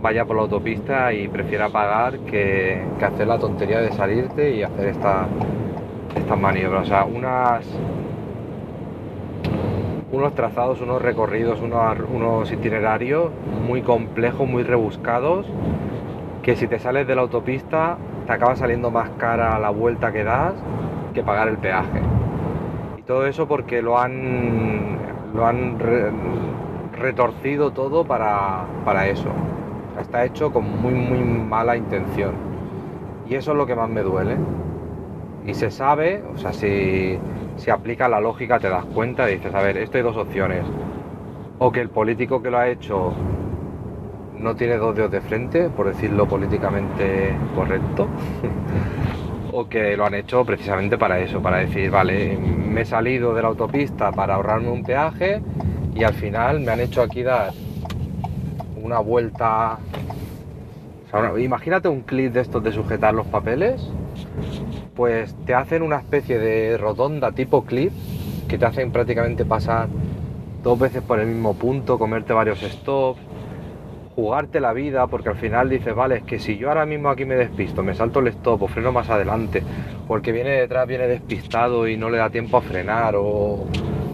vaya 0.00 0.24
por 0.24 0.36
la 0.36 0.42
autopista 0.42 1.12
y 1.12 1.28
prefiera 1.28 1.68
pagar 1.68 2.20
que, 2.20 2.82
hacer 3.02 3.26
la 3.26 3.38
tontería 3.38 3.80
de 3.80 3.92
salirte 3.92 4.54
y 4.54 4.62
hacer 4.62 4.86
esta, 4.86 5.26
estas 6.16 6.38
maniobras. 6.38 6.84
O 6.84 6.86
sea, 6.86 7.04
unas, 7.04 7.66
unos 10.10 10.34
trazados, 10.34 10.80
unos 10.80 11.02
recorridos, 11.02 11.60
unos, 11.60 11.98
unos 12.10 12.50
itinerarios 12.50 13.30
muy 13.66 13.82
complejos, 13.82 14.48
muy 14.48 14.62
rebuscados, 14.62 15.46
que 16.42 16.56
si 16.56 16.66
te 16.66 16.78
sales 16.78 17.06
de 17.06 17.14
la 17.14 17.22
autopista 17.22 17.98
te 18.26 18.32
acaba 18.32 18.56
saliendo 18.56 18.90
más 18.90 19.10
cara 19.18 19.58
la 19.58 19.70
vuelta 19.70 20.12
que 20.12 20.24
das 20.24 20.54
que 21.14 21.22
pagar 21.22 21.48
el 21.48 21.58
peaje. 21.58 22.00
Y 22.98 23.02
todo 23.02 23.26
eso 23.26 23.46
porque 23.46 23.82
lo 23.82 23.98
han, 23.98 24.98
lo 25.34 25.46
han 25.46 25.78
retorcido 26.92 27.70
todo 27.70 28.04
para, 28.04 28.66
eso. 29.06 29.28
está 30.00 30.24
hecho 30.24 30.52
con 30.52 30.82
muy, 30.82 30.94
muy 30.94 31.20
mala 31.20 31.76
intención. 31.76 32.34
Y 33.28 33.34
eso 33.34 33.52
es 33.52 33.56
lo 33.56 33.66
que 33.66 33.74
más 33.74 33.88
me 33.88 34.02
duele. 34.02 34.36
Y 35.46 35.54
se 35.54 35.70
sabe, 35.70 36.24
o 36.34 36.36
sea, 36.36 36.52
si, 36.52 37.18
si 37.56 37.70
aplica 37.70 38.08
la 38.08 38.20
lógica 38.20 38.58
te 38.58 38.68
das 38.68 38.84
cuenta 38.86 39.30
y 39.30 39.36
dices, 39.36 39.54
a 39.54 39.62
ver, 39.62 39.76
esto 39.76 39.98
hay 39.98 40.02
dos 40.02 40.16
opciones. 40.16 40.64
O 41.58 41.70
que 41.70 41.80
el 41.80 41.88
político 41.88 42.42
que 42.42 42.50
lo 42.50 42.58
ha 42.58 42.68
hecho 42.68 43.14
no 44.38 44.54
tiene 44.54 44.76
dos 44.76 44.94
dedos 44.94 45.10
de 45.10 45.20
frente, 45.20 45.68
por 45.70 45.86
decirlo 45.86 46.26
políticamente 46.26 47.34
correcto. 47.54 48.08
o 49.52 49.68
que 49.68 49.96
lo 49.96 50.04
han 50.04 50.14
hecho 50.14 50.44
precisamente 50.44 50.98
para 50.98 51.18
eso, 51.18 51.40
para 51.40 51.58
decir, 51.58 51.90
vale, 51.90 52.36
me 52.36 52.82
he 52.82 52.84
salido 52.84 53.34
de 53.34 53.40
la 53.40 53.48
autopista 53.48 54.12
para 54.12 54.34
ahorrarme 54.34 54.68
un 54.68 54.84
peaje 54.84 55.40
y 55.94 56.04
al 56.04 56.12
final 56.12 56.60
me 56.60 56.72
han 56.72 56.80
hecho 56.80 57.00
aquí 57.00 57.22
dar 57.22 57.52
una 58.82 58.98
vuelta. 58.98 59.78
imagínate 61.38 61.88
un 61.88 62.02
clip 62.02 62.34
de 62.34 62.42
estos 62.42 62.62
de 62.62 62.70
sujetar 62.70 63.14
los 63.14 63.26
papeles, 63.28 63.90
pues 64.94 65.34
te 65.46 65.54
hacen 65.54 65.80
una 65.80 65.96
especie 65.96 66.38
de 66.38 66.76
rotonda 66.76 67.32
tipo 67.32 67.64
clip 67.64 67.92
que 68.48 68.58
te 68.58 68.66
hacen 68.66 68.92
prácticamente 68.92 69.46
pasar 69.46 69.88
dos 70.62 70.78
veces 70.78 71.02
por 71.02 71.18
el 71.18 71.28
mismo 71.28 71.54
punto, 71.54 71.98
comerte 71.98 72.34
varios 72.34 72.60
stops, 72.60 73.20
jugarte 74.16 74.60
la 74.60 74.72
vida, 74.72 75.06
porque 75.06 75.28
al 75.28 75.36
final 75.36 75.68
dices, 75.68 75.94
vale, 75.94 76.16
es 76.16 76.22
que 76.24 76.38
si 76.38 76.56
yo 76.56 76.68
ahora 76.68 76.86
mismo 76.86 77.10
aquí 77.10 77.24
me 77.24 77.36
despisto, 77.36 77.82
me 77.82 77.94
salto 77.94 78.20
el 78.20 78.28
stop 78.28 78.62
o 78.62 78.66
freno 78.66 78.90
más 78.90 79.10
adelante, 79.10 79.62
porque 80.08 80.32
viene 80.32 80.50
detrás, 80.50 80.88
viene 80.88 81.06
despistado 81.06 81.86
y 81.86 81.96
no 81.96 82.10
le 82.10 82.16
da 82.16 82.30
tiempo 82.30 82.56
a 82.56 82.62
frenar 82.62 83.14
o 83.16 83.66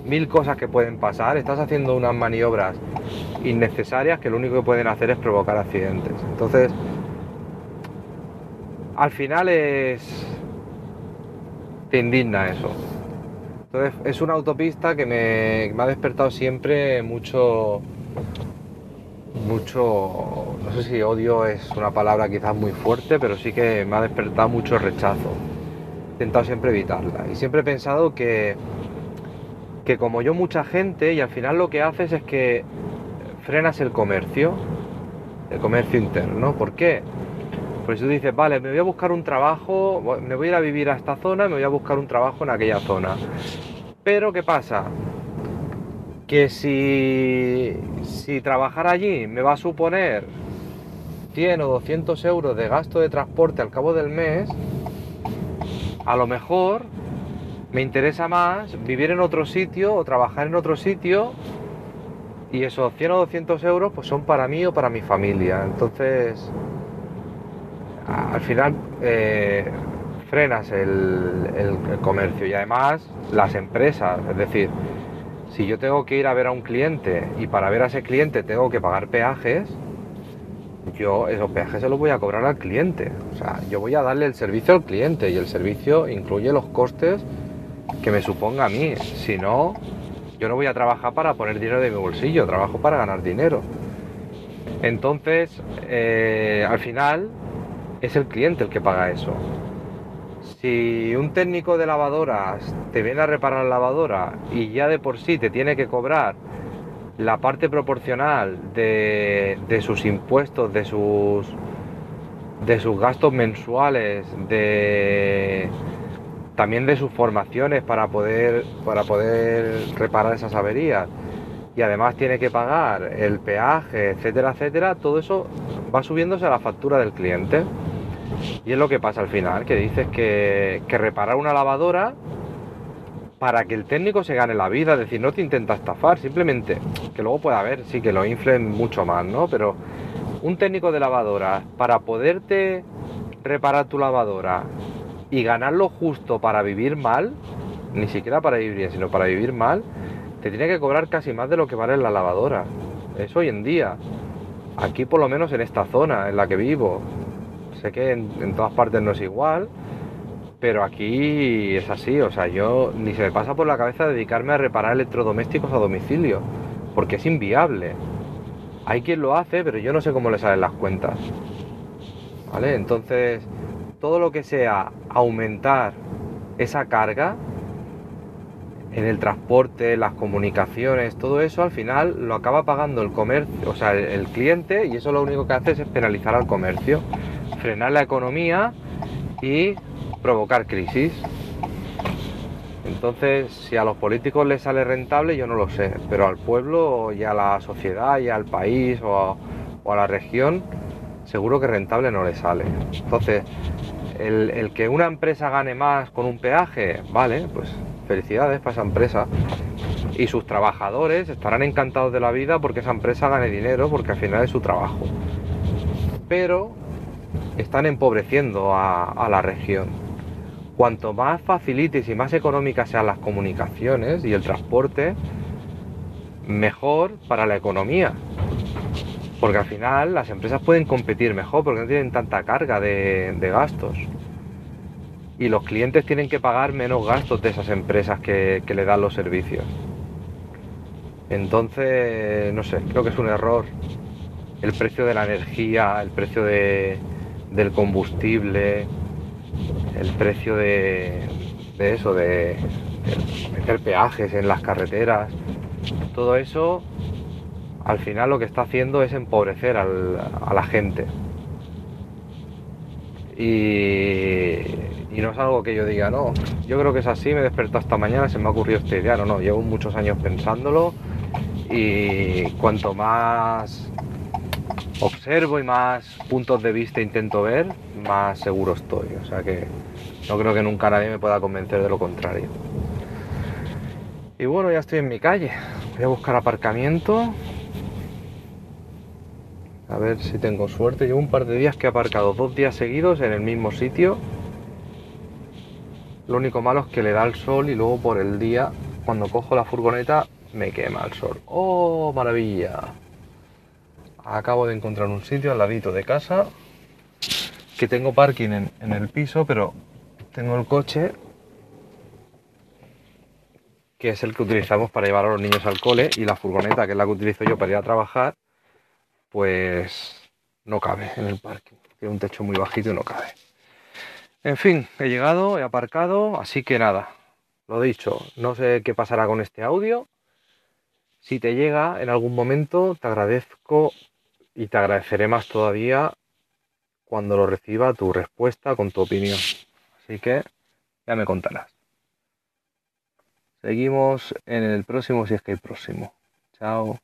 mil 0.04 0.28
cosas 0.28 0.56
que 0.56 0.68
pueden 0.68 0.98
pasar, 0.98 1.36
estás 1.36 1.58
haciendo 1.58 1.96
unas 1.96 2.14
maniobras 2.14 2.76
innecesarias 3.44 4.18
que 4.18 4.28
lo 4.28 4.36
único 4.36 4.56
que 4.56 4.62
pueden 4.62 4.88
hacer 4.88 5.10
es 5.10 5.18
provocar 5.18 5.56
accidentes. 5.56 6.12
Entonces, 6.30 6.72
al 8.96 9.10
final 9.10 9.48
es... 9.48 10.26
te 11.90 11.98
indigna 11.98 12.48
eso. 12.48 12.70
Entonces, 13.72 13.94
es 14.04 14.20
una 14.20 14.34
autopista 14.34 14.94
que 14.96 15.06
me, 15.06 15.82
ha 15.82 15.86
despertado 15.86 16.30
siempre 16.30 17.02
mucho... 17.02 17.80
Mucho, 19.34 20.56
no 20.62 20.72
sé 20.72 20.82
si 20.84 21.02
odio 21.02 21.46
es 21.46 21.70
una 21.72 21.90
palabra 21.90 22.28
quizás 22.28 22.54
muy 22.54 22.72
fuerte, 22.72 23.18
pero 23.18 23.36
sí 23.36 23.52
que 23.52 23.84
me 23.84 23.96
ha 23.96 24.02
despertado 24.02 24.48
mucho 24.48 24.78
rechazo. 24.78 25.30
He 26.10 26.12
intentado 26.12 26.44
siempre 26.44 26.70
evitarla. 26.70 27.26
Y 27.30 27.34
siempre 27.34 27.62
he 27.62 27.64
pensado 27.64 28.14
que 28.14 28.56
que 29.84 29.98
como 29.98 30.22
yo 30.22 30.34
mucha 30.34 30.64
gente 30.64 31.12
y 31.12 31.20
al 31.20 31.28
final 31.28 31.58
lo 31.58 31.68
que 31.68 31.82
haces 31.82 32.12
es 32.12 32.22
que 32.22 32.64
frenas 33.44 33.80
el 33.80 33.90
comercio, 33.90 34.54
el 35.50 35.58
comercio 35.58 35.98
interno. 35.98 36.54
¿Por 36.54 36.72
qué? 36.72 37.02
Pues 37.84 37.98
tú 37.98 38.06
dices, 38.06 38.34
vale, 38.34 38.60
me 38.60 38.70
voy 38.70 38.78
a 38.78 38.82
buscar 38.82 39.10
un 39.10 39.24
trabajo, 39.24 40.00
me 40.20 40.36
voy 40.36 40.48
a 40.48 40.50
ir 40.50 40.54
a 40.54 40.60
vivir 40.60 40.88
a 40.88 40.96
esta 40.96 41.16
zona, 41.16 41.48
me 41.48 41.54
voy 41.54 41.64
a 41.64 41.68
buscar 41.68 41.98
un 41.98 42.06
trabajo 42.06 42.44
en 42.44 42.50
aquella 42.50 42.78
zona. 42.78 43.16
Pero 44.04 44.32
¿qué 44.32 44.42
pasa? 44.42 44.84
Que 46.26 46.48
si, 46.48 47.76
si 48.02 48.40
trabajar 48.40 48.86
allí 48.86 49.26
me 49.26 49.42
va 49.42 49.52
a 49.52 49.56
suponer 49.56 50.24
100 51.34 51.60
o 51.60 51.66
200 51.68 52.24
euros 52.24 52.56
de 52.56 52.68
gasto 52.68 53.00
de 53.00 53.08
transporte 53.08 53.62
al 53.62 53.70
cabo 53.70 53.92
del 53.92 54.08
mes, 54.08 54.48
a 56.04 56.16
lo 56.16 56.26
mejor 56.26 56.82
me 57.72 57.80
interesa 57.80 58.28
más 58.28 58.76
vivir 58.84 59.10
en 59.10 59.20
otro 59.20 59.46
sitio 59.46 59.94
o 59.94 60.04
trabajar 60.04 60.46
en 60.46 60.54
otro 60.54 60.76
sitio 60.76 61.32
y 62.52 62.64
esos 62.64 62.92
100 62.94 63.10
o 63.12 63.16
200 63.18 63.64
euros 63.64 63.92
pues 63.94 64.06
son 64.06 64.22
para 64.22 64.46
mí 64.46 64.64
o 64.66 64.72
para 64.72 64.90
mi 64.90 65.00
familia. 65.00 65.62
Entonces, 65.64 66.50
al 68.06 68.40
final, 68.42 68.74
eh, 69.00 69.64
frenas 70.28 70.70
el, 70.70 71.50
el 71.56 71.98
comercio 72.00 72.46
y 72.46 72.52
además 72.52 73.06
las 73.32 73.54
empresas, 73.54 74.20
es 74.30 74.36
decir, 74.36 74.68
si 75.52 75.66
yo 75.66 75.78
tengo 75.78 76.04
que 76.04 76.16
ir 76.16 76.26
a 76.26 76.34
ver 76.34 76.46
a 76.46 76.52
un 76.52 76.62
cliente 76.62 77.24
y 77.38 77.46
para 77.46 77.70
ver 77.70 77.82
a 77.82 77.86
ese 77.86 78.02
cliente 78.02 78.42
tengo 78.42 78.70
que 78.70 78.80
pagar 78.80 79.08
peajes, 79.08 79.68
yo 80.98 81.28
esos 81.28 81.50
peajes 81.50 81.80
se 81.80 81.88
los 81.88 81.98
voy 81.98 82.10
a 82.10 82.18
cobrar 82.18 82.44
al 82.44 82.56
cliente. 82.56 83.12
O 83.32 83.36
sea, 83.36 83.60
yo 83.70 83.80
voy 83.80 83.94
a 83.94 84.02
darle 84.02 84.26
el 84.26 84.34
servicio 84.34 84.74
al 84.74 84.82
cliente 84.82 85.30
y 85.30 85.36
el 85.36 85.46
servicio 85.46 86.08
incluye 86.08 86.52
los 86.52 86.66
costes 86.66 87.22
que 88.02 88.10
me 88.10 88.22
suponga 88.22 88.66
a 88.66 88.68
mí. 88.68 88.94
Si 88.96 89.36
no, 89.38 89.74
yo 90.38 90.48
no 90.48 90.54
voy 90.54 90.66
a 90.66 90.74
trabajar 90.74 91.12
para 91.12 91.34
poner 91.34 91.60
dinero 91.60 91.80
de 91.80 91.90
mi 91.90 91.96
bolsillo, 91.96 92.46
trabajo 92.46 92.78
para 92.78 92.96
ganar 92.96 93.22
dinero. 93.22 93.62
Entonces, 94.82 95.62
eh, 95.88 96.66
al 96.68 96.78
final, 96.78 97.28
es 98.00 98.16
el 98.16 98.26
cliente 98.26 98.64
el 98.64 98.70
que 98.70 98.80
paga 98.80 99.10
eso. 99.10 99.32
Si 100.62 101.16
un 101.16 101.32
técnico 101.32 101.76
de 101.76 101.86
lavadoras 101.86 102.72
te 102.92 103.02
viene 103.02 103.20
a 103.20 103.26
reparar 103.26 103.64
la 103.64 103.70
lavadora 103.70 104.34
y 104.52 104.70
ya 104.70 104.86
de 104.86 105.00
por 105.00 105.18
sí 105.18 105.36
te 105.36 105.50
tiene 105.50 105.74
que 105.74 105.88
cobrar 105.88 106.36
la 107.18 107.38
parte 107.38 107.68
proporcional 107.68 108.72
de, 108.72 109.58
sus 109.82 110.04
impuestos, 110.04 110.72
de 110.72 110.84
sus, 110.84 111.48
de 112.64 112.78
sus 112.78 112.96
gastos 113.00 113.32
mensuales, 113.32 114.24
de 114.48 115.68
también 116.54 116.86
de 116.86 116.94
sus 116.94 117.10
formaciones 117.10 117.82
para 117.82 118.06
poder, 118.06 118.64
para 118.84 119.02
poder 119.02 119.84
reparar 119.96 120.32
esas 120.32 120.54
averías 120.54 121.08
y 121.74 121.82
además 121.82 122.14
tiene 122.14 122.38
que 122.38 122.50
pagar 122.50 123.02
el 123.18 123.40
peaje, 123.40 124.10
etcétera, 124.10 124.52
etcétera, 124.52 124.94
todo 124.94 125.18
eso 125.18 125.48
va 125.92 126.04
subiéndose 126.04 126.46
a 126.46 126.50
la 126.50 126.60
factura 126.60 126.98
del 126.98 127.10
cliente. 127.10 127.64
Y 128.64 128.72
es 128.72 128.78
lo 128.78 128.88
que 128.88 129.00
pasa 129.00 129.20
al 129.20 129.28
final, 129.28 129.64
que 129.64 129.76
dices 129.76 130.06
que, 130.08 130.82
que 130.88 130.98
reparar 130.98 131.36
una 131.36 131.52
lavadora 131.52 132.14
para 133.38 133.64
que 133.64 133.74
el 133.74 133.84
técnico 133.84 134.22
se 134.22 134.34
gane 134.34 134.54
la 134.54 134.68
vida, 134.68 134.92
es 134.94 135.00
decir, 135.00 135.20
no 135.20 135.32
te 135.32 135.40
intenta 135.40 135.74
estafar, 135.74 136.18
simplemente 136.18 136.78
que 137.14 137.22
luego 137.22 137.40
pueda 137.40 137.58
haber, 137.58 137.84
sí 137.86 138.00
que 138.00 138.12
lo 138.12 138.24
inflen 138.24 138.70
mucho 138.70 139.04
más, 139.04 139.24
¿no? 139.24 139.48
Pero 139.48 139.74
un 140.42 140.56
técnico 140.56 140.92
de 140.92 141.00
lavadora, 141.00 141.62
para 141.76 141.98
poderte 142.00 142.84
reparar 143.42 143.86
tu 143.86 143.98
lavadora 143.98 144.64
y 145.30 145.42
ganar 145.42 145.72
lo 145.72 145.88
justo 145.88 146.38
para 146.38 146.62
vivir 146.62 146.96
mal, 146.96 147.32
ni 147.94 148.06
siquiera 148.08 148.40
para 148.40 148.58
vivir 148.58 148.76
bien, 148.76 148.90
sino 148.90 149.08
para 149.08 149.24
vivir 149.24 149.52
mal, 149.52 149.82
te 150.42 150.50
tiene 150.50 150.68
que 150.68 150.78
cobrar 150.80 151.08
casi 151.08 151.32
más 151.32 151.48
de 151.48 151.56
lo 151.56 151.66
que 151.66 151.74
vale 151.74 151.96
la 151.96 152.10
lavadora. 152.10 152.64
Es 153.18 153.34
hoy 153.36 153.48
en 153.48 153.62
día. 153.62 153.96
Aquí 154.76 155.04
por 155.04 155.20
lo 155.20 155.28
menos 155.28 155.52
en 155.52 155.60
esta 155.60 155.84
zona 155.84 156.28
en 156.28 156.36
la 156.36 156.46
que 156.46 156.56
vivo. 156.56 157.00
Sé 157.82 157.90
que 157.90 158.12
en, 158.12 158.54
todas 158.54 158.72
partes 158.74 159.02
no 159.02 159.10
es 159.10 159.20
igual, 159.20 159.68
pero 160.60 160.84
aquí 160.84 161.74
es 161.74 161.90
así, 161.90 162.20
o 162.20 162.30
sea, 162.30 162.46
yo 162.46 162.92
ni 162.96 163.12
se 163.12 163.22
me 163.22 163.32
pasa 163.32 163.56
por 163.56 163.66
la 163.66 163.76
cabeza 163.76 164.06
dedicarme 164.06 164.52
a 164.52 164.56
reparar 164.56 164.92
electrodomésticos 164.92 165.72
a 165.72 165.78
domicilio, 165.78 166.40
porque 166.94 167.16
es 167.16 167.26
inviable. 167.26 167.94
Hay 168.84 169.02
quien 169.02 169.20
lo 169.20 169.34
hace, 169.36 169.64
pero 169.64 169.78
yo 169.78 169.92
no 169.92 170.00
sé 170.00 170.12
cómo 170.12 170.30
le 170.30 170.38
salen 170.38 170.60
las 170.60 170.70
cuentas. 170.70 171.18
¿Vale? 172.52 172.76
Entonces, 172.76 173.44
todo 174.00 174.20
lo 174.20 174.30
que 174.30 174.44
sea 174.44 174.92
aumentar 175.08 175.94
esa 176.58 176.84
carga 176.86 177.34
en 178.92 179.04
el 179.04 179.18
transporte, 179.18 179.96
las 179.96 180.12
comunicaciones, 180.12 181.16
todo 181.16 181.40
eso 181.40 181.64
al 181.64 181.72
final 181.72 182.28
lo 182.28 182.36
acaba 182.36 182.62
pagando 182.62 183.02
el 183.02 183.10
comercio, 183.10 183.68
o 183.68 183.74
sea, 183.74 183.94
el 183.94 184.26
cliente, 184.26 184.86
y 184.86 184.98
eso 184.98 185.10
lo 185.10 185.22
único 185.22 185.48
que 185.48 185.54
hace 185.54 185.72
es 185.72 185.80
penalizar 185.88 186.36
al 186.36 186.46
comercio, 186.46 187.00
frenar 187.62 187.92
la 187.92 188.02
economía 188.02 188.72
y 189.40 189.76
provocar 190.20 190.66
crisis. 190.66 191.12
Entonces, 192.84 193.52
si 193.52 193.76
a 193.76 193.84
los 193.84 193.96
políticos 193.96 194.44
les 194.46 194.62
sale 194.62 194.82
rentable, 194.82 195.36
yo 195.36 195.46
no 195.46 195.54
lo 195.54 195.68
sé, 195.68 195.94
pero 196.10 196.26
al 196.26 196.36
pueblo 196.36 197.12
y 197.12 197.22
a 197.22 197.32
la 197.32 197.60
sociedad 197.60 198.18
y 198.18 198.28
al 198.28 198.44
país 198.44 199.00
o 199.02 199.38
a, 199.86 199.96
la 199.96 200.06
región, 200.08 200.64
seguro 201.24 201.60
que 201.60 201.68
rentable 201.68 202.10
no 202.10 202.24
le 202.24 202.34
sale. 202.34 202.64
Entonces, 202.92 203.44
el, 204.18 204.50
el, 204.50 204.72
que 204.72 204.88
una 204.88 205.06
empresa 205.06 205.48
gane 205.48 205.76
más 205.76 206.10
con 206.10 206.26
un 206.26 206.38
peaje, 206.38 207.00
vale, 207.12 207.46
pues 207.54 207.72
felicidades 208.08 208.58
para 208.58 208.72
esa 208.72 208.82
empresa. 208.82 209.26
Y 210.18 210.26
sus 210.26 210.46
trabajadores 210.46 211.28
estarán 211.28 211.62
encantados 211.62 212.12
de 212.12 212.20
la 212.20 212.32
vida 212.32 212.58
porque 212.58 212.80
esa 212.80 212.90
empresa 212.90 213.28
gane 213.28 213.46
dinero, 213.46 213.88
porque 213.88 214.12
al 214.12 214.18
final 214.18 214.42
es 214.42 214.50
su 214.50 214.60
trabajo. 214.60 214.98
Pero 216.28 216.81
están 217.56 217.86
empobreciendo 217.86 218.74
a, 218.74 219.28
la 219.30 219.42
región 219.42 219.88
cuanto 220.76 221.12
más 221.12 221.40
facilites 221.42 222.08
y 222.08 222.14
más 222.14 222.32
económicas 222.32 222.90
sean 222.90 223.06
las 223.06 223.18
comunicaciones 223.18 224.24
y 224.24 224.32
el 224.32 224.42
transporte, 224.42 225.14
mejor 226.46 227.12
para 227.28 227.46
la 227.46 227.56
economía. 227.56 228.14
Porque 229.40 229.58
al 229.58 229.64
final 229.64 230.14
las 230.14 230.30
empresas 230.30 230.62
pueden 230.62 230.84
competir 230.84 231.34
mejor 231.34 231.64
porque 231.64 231.80
no 231.80 231.86
tienen 231.86 232.10
tanta 232.10 232.42
carga 232.44 232.80
de, 232.80 233.36
gastos. 233.40 233.96
Y 235.38 235.48
los 235.48 235.64
clientes 235.64 236.04
tienen 236.06 236.28
que 236.28 236.40
pagar 236.40 236.72
menos 236.72 237.06
gastos 237.06 237.42
de 237.42 237.50
esas 237.50 237.68
empresas 237.68 238.20
que, 238.20 238.62
le 238.66 238.84
dan 238.84 239.00
los 239.00 239.14
servicios. 239.14 239.64
Entonces, 241.28 242.52
no 242.54 242.62
sé, 242.62 242.78
creo 242.88 243.02
que 243.02 243.10
es 243.10 243.18
un 243.18 243.28
error. 243.28 243.64
El 244.62 244.72
precio 244.72 245.06
de 245.06 245.14
la 245.14 245.24
energía, 245.24 246.00
el 246.02 246.10
precio 246.10 246.44
del 247.54 247.72
combustible, 247.72 248.86
el 249.98 250.08
precio 250.18 250.56
de, 250.56 251.20
eso, 251.78 252.14
de, 252.14 252.56
meter 253.54 253.80
peajes 253.80 254.32
en 254.34 254.48
las 254.48 254.60
carreteras, 254.60 255.32
todo 256.14 256.36
eso 256.36 256.82
al 257.84 257.98
final 257.98 258.30
lo 258.30 258.38
que 258.38 258.44
está 258.44 258.62
haciendo 258.62 259.02
es 259.02 259.12
empobrecer 259.12 259.76
a 259.76 260.54
la 260.54 260.62
gente. 260.62 261.06
Y, 263.36 265.20
no 265.20 265.30
es 265.30 265.38
algo 265.38 265.62
que 265.62 265.74
yo 265.74 265.86
diga, 265.86 266.10
no, 266.10 266.32
yo 266.66 266.78
creo 266.80 266.92
que 266.92 266.98
es 266.98 267.06
así, 267.06 267.32
me 267.32 267.40
he 267.40 267.42
despertado 267.42 267.78
esta 267.78 267.96
mañana, 267.96 268.28
se 268.28 268.38
me 268.38 268.46
ha 268.46 268.50
ocurrido 268.50 268.80
esta 268.80 268.96
idea, 268.96 269.16
no, 269.16 269.24
no, 269.24 269.40
llevo 269.40 269.62
muchos 269.62 269.94
años 269.94 270.18
pensándolo 270.20 270.94
y 271.70 272.50
cuanto 272.52 272.92
más 272.92 273.92
observo 275.02 275.58
y 275.58 275.64
más 275.64 276.06
puntos 276.28 276.62
de 276.62 276.72
vista 276.72 277.00
intento 277.00 277.42
ver, 277.42 277.66
más 278.06 278.38
seguro 278.38 278.74
estoy. 278.74 279.08
O 279.20 279.24
sea 279.24 279.42
que 279.42 279.66
no 280.28 280.38
creo 280.38 280.54
que 280.54 280.62
nunca 280.62 280.90
nadie 280.90 281.10
me 281.10 281.18
pueda 281.18 281.40
convencer 281.40 281.82
de 281.82 281.88
lo 281.88 281.98
contrario. 281.98 282.46
Y 284.38 284.46
bueno, 284.46 284.70
ya 284.72 284.78
estoy 284.78 285.00
en 285.00 285.08
mi 285.08 285.20
calle. 285.20 285.50
Voy 285.96 286.04
a 286.04 286.08
buscar 286.08 286.36
aparcamiento. 286.36 287.34
A 289.88 289.98
ver 289.98 290.20
si 290.20 290.38
tengo 290.38 290.68
suerte. 290.68 291.06
Llevo 291.06 291.18
un 291.18 291.28
par 291.28 291.44
de 291.44 291.58
días 291.58 291.76
que 291.76 291.86
he 291.86 291.90
aparcado 291.90 292.32
dos 292.32 292.54
días 292.54 292.74
seguidos 292.74 293.20
en 293.20 293.32
el 293.32 293.40
mismo 293.40 293.72
sitio. 293.72 294.16
Lo 296.28 296.36
único 296.36 296.62
malo 296.62 296.80
es 296.80 296.86
que 296.86 297.02
le 297.02 297.12
da 297.12 297.24
el 297.24 297.34
sol 297.34 297.68
y 297.68 297.74
luego 297.74 297.98
por 297.98 298.18
el 298.18 298.38
día, 298.38 298.70
cuando 299.04 299.28
cojo 299.28 299.54
la 299.54 299.64
furgoneta, 299.64 300.26
me 300.54 300.70
quema 300.70 301.02
el 301.04 301.12
sol. 301.12 301.40
¡Oh, 301.46 302.12
maravilla! 302.14 303.01
Acabo 304.24 304.66
de 304.66 304.74
encontrar 304.74 305.08
un 305.08 305.24
sitio 305.24 305.52
al 305.52 305.58
ladito 305.58 305.92
de 305.92 306.04
casa 306.04 306.46
que 307.78 307.88
tengo 307.88 308.12
parking 308.12 308.68
en, 308.80 308.92
el 308.92 309.08
piso, 309.08 309.44
pero 309.44 309.74
tengo 310.32 310.56
el 310.58 310.66
coche 310.66 311.12
que 313.98 314.10
es 314.10 314.22
el 314.24 314.34
que 314.34 314.42
utilizamos 314.42 314.90
para 314.90 315.06
llevar 315.06 315.26
a 315.26 315.30
los 315.30 315.40
niños 315.40 315.64
al 315.64 315.80
cole 315.80 316.10
y 316.16 316.24
la 316.24 316.34
furgoneta, 316.34 316.86
que 316.86 316.92
es 316.92 316.98
la 316.98 317.04
que 317.04 317.10
utilizo 317.10 317.44
yo 317.44 317.56
para 317.56 317.70
ir 317.70 317.76
a 317.76 317.82
trabajar, 317.82 318.34
pues 319.28 320.28
no 320.64 320.80
cabe 320.80 321.12
en 321.16 321.26
el 321.26 321.38
parking. 321.38 321.76
Tiene 322.00 322.12
un 322.12 322.18
techo 322.18 322.42
muy 322.42 322.56
bajito 322.56 322.90
y 322.90 322.94
no 322.94 323.02
cabe. 323.02 323.26
En 324.42 324.56
fin, 324.56 324.88
he 324.98 325.08
llegado, 325.08 325.56
he 325.56 325.62
aparcado, 325.62 326.40
así 326.40 326.64
que 326.64 326.80
nada, 326.80 327.10
lo 327.68 327.80
dicho, 327.80 328.18
no 328.34 328.56
sé 328.56 328.82
qué 328.84 328.92
pasará 328.92 329.26
con 329.26 329.40
este 329.40 329.62
audio. 329.62 330.08
Si 331.20 331.38
te 331.38 331.54
llega 331.54 332.02
en 332.02 332.10
algún 332.10 332.34
momento, 332.34 332.96
te 333.00 333.06
agradezco 333.06 333.92
y 334.54 334.66
te 334.68 334.78
agradeceré 334.78 335.28
más 335.28 335.48
todavía 335.48 336.12
cuando 337.04 337.36
lo 337.36 337.46
reciba 337.46 337.92
tu 337.94 338.12
respuesta 338.12 338.74
con 338.76 338.90
tu 338.90 339.02
opinión. 339.02 339.38
Así 339.98 340.18
que 340.18 340.42
ya 341.06 341.16
me 341.16 341.24
contarás. 341.24 341.70
Seguimos 343.60 344.34
en 344.46 344.64
el 344.64 344.84
próximo 344.84 345.26
si 345.26 345.34
es 345.34 345.42
que 345.42 345.52
hay 345.52 345.58
próximo. 345.58 346.12
Chao. 346.58 346.98